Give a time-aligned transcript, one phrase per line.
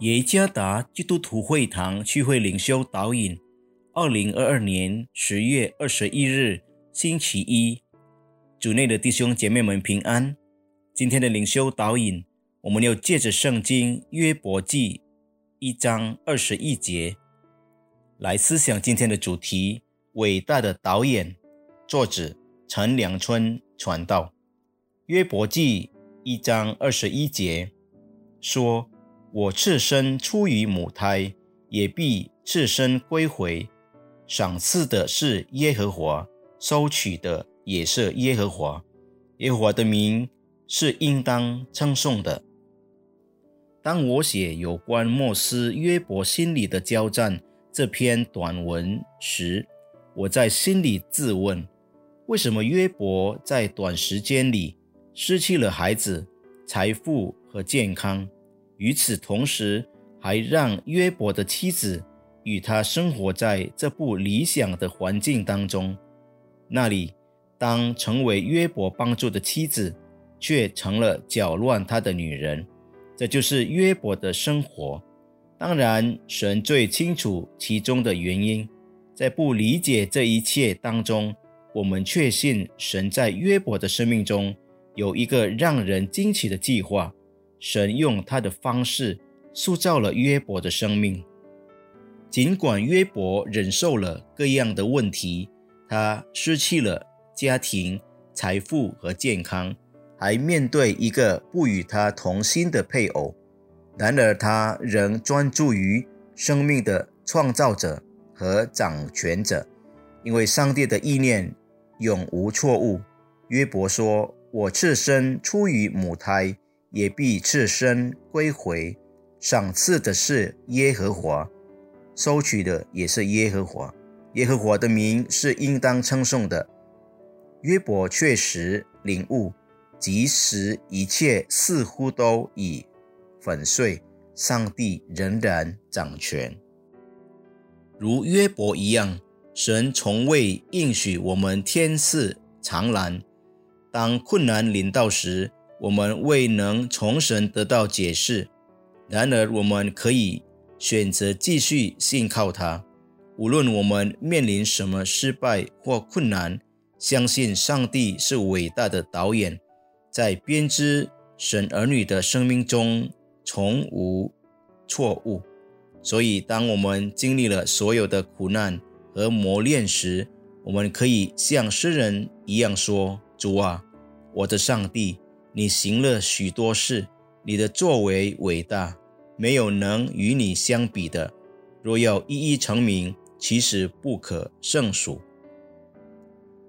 [0.00, 3.36] 耶加达基督徒会堂聚会领袖导引，
[3.92, 6.62] 二零二二年十月二十一日
[6.92, 7.82] 星期一，
[8.60, 10.36] 主内的弟兄姐妹们平安。
[10.94, 12.24] 今天的领袖导引，
[12.60, 15.00] 我们要借着圣经约伯记
[15.58, 17.16] 一章二十一节
[18.18, 21.34] 来思想今天的主题：伟大的导演。
[21.88, 22.36] 作者
[22.68, 24.32] 陈良春传道。
[25.06, 25.90] 约伯记
[26.22, 27.72] 一章二十一节
[28.40, 28.88] 说。
[29.32, 31.34] 我赤身出于母胎，
[31.68, 33.68] 也必赤身归回。
[34.26, 36.26] 赏赐的是耶和华，
[36.58, 38.82] 收取的也是耶和华。
[39.38, 40.28] 耶和华的名
[40.66, 42.42] 是应当称颂的。
[43.82, 47.40] 当我写有关莫斯约伯心里的交战
[47.72, 49.66] 这篇短文时，
[50.14, 51.66] 我在心里自问：
[52.26, 54.76] 为什么约伯在短时间里
[55.14, 56.26] 失去了孩子、
[56.66, 58.28] 财富和健康？
[58.78, 59.84] 与此同时，
[60.20, 62.02] 还让约伯的妻子
[62.44, 65.96] 与他生活在这不理想的环境当中。
[66.68, 67.12] 那里，
[67.58, 69.94] 当成为约伯帮助的妻子，
[70.40, 72.66] 却成了搅乱他的女人。
[73.16, 75.02] 这就是约伯的生活。
[75.58, 78.68] 当然，神最清楚其中的原因。
[79.12, 81.34] 在不理解这一切当中，
[81.74, 84.54] 我们确信神在约伯的生命中
[84.94, 87.12] 有一个让人惊奇的计划。
[87.60, 89.18] 神用他的方式
[89.52, 91.24] 塑造了约伯的生命。
[92.30, 95.48] 尽管约伯忍受了各样的问题，
[95.88, 98.00] 他失去了家庭、
[98.34, 99.74] 财富和健康，
[100.18, 103.34] 还面对一个不与他同心的配偶。
[103.98, 108.00] 然而，他仍专注于生命的创造者
[108.34, 109.66] 和掌权者，
[110.22, 111.52] 因为上帝的意念
[111.98, 113.00] 永无错误。
[113.48, 116.56] 约伯说：“我赤身出于母胎。”
[116.90, 118.96] 也必赤身归回，
[119.40, 121.48] 赏赐的是耶和华，
[122.16, 123.94] 收取的也是耶和华。
[124.34, 126.68] 耶和华的名是应当称颂的。
[127.62, 129.52] 约伯确实领悟，
[129.98, 132.86] 即使一切似乎都已
[133.40, 134.02] 粉碎，
[134.34, 136.56] 上帝仍然掌权。
[137.98, 139.18] 如约伯一样，
[139.54, 143.20] 神从未应许我们天赐长蓝。
[143.90, 148.48] 当困难临到时，我们未能从神得到解释，
[149.08, 150.42] 然而我们可以
[150.78, 152.84] 选择继续信靠他。
[153.36, 156.60] 无论我们面临什么失败或困难，
[156.98, 159.60] 相信上帝是伟大的导演，
[160.10, 163.08] 在编织神儿女的生命中
[163.44, 164.32] 从无
[164.88, 165.40] 错误。
[166.02, 168.80] 所以，当我们经历了所有的苦难
[169.14, 170.26] 和磨练时，
[170.64, 173.84] 我们可以像诗人一样说：“主啊，
[174.34, 175.18] 我的上帝。”
[175.58, 177.04] 你行了许多事，
[177.42, 178.96] 你的作为伟大，
[179.36, 181.28] 没有能与你相比的。
[181.82, 185.20] 若要一一成名，其实不可胜数。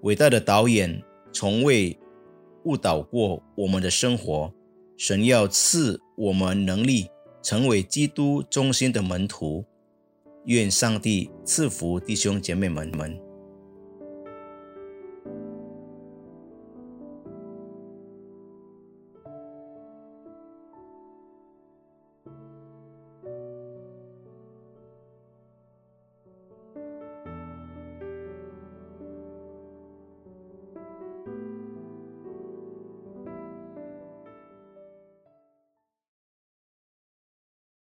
[0.00, 1.00] 伟大的导演
[1.32, 1.96] 从未
[2.64, 4.52] 误导过我们的生活。
[4.96, 7.08] 神要赐我们能力，
[7.44, 9.64] 成为基督中心的门徒。
[10.46, 13.16] 愿上帝赐福弟兄姐妹们们。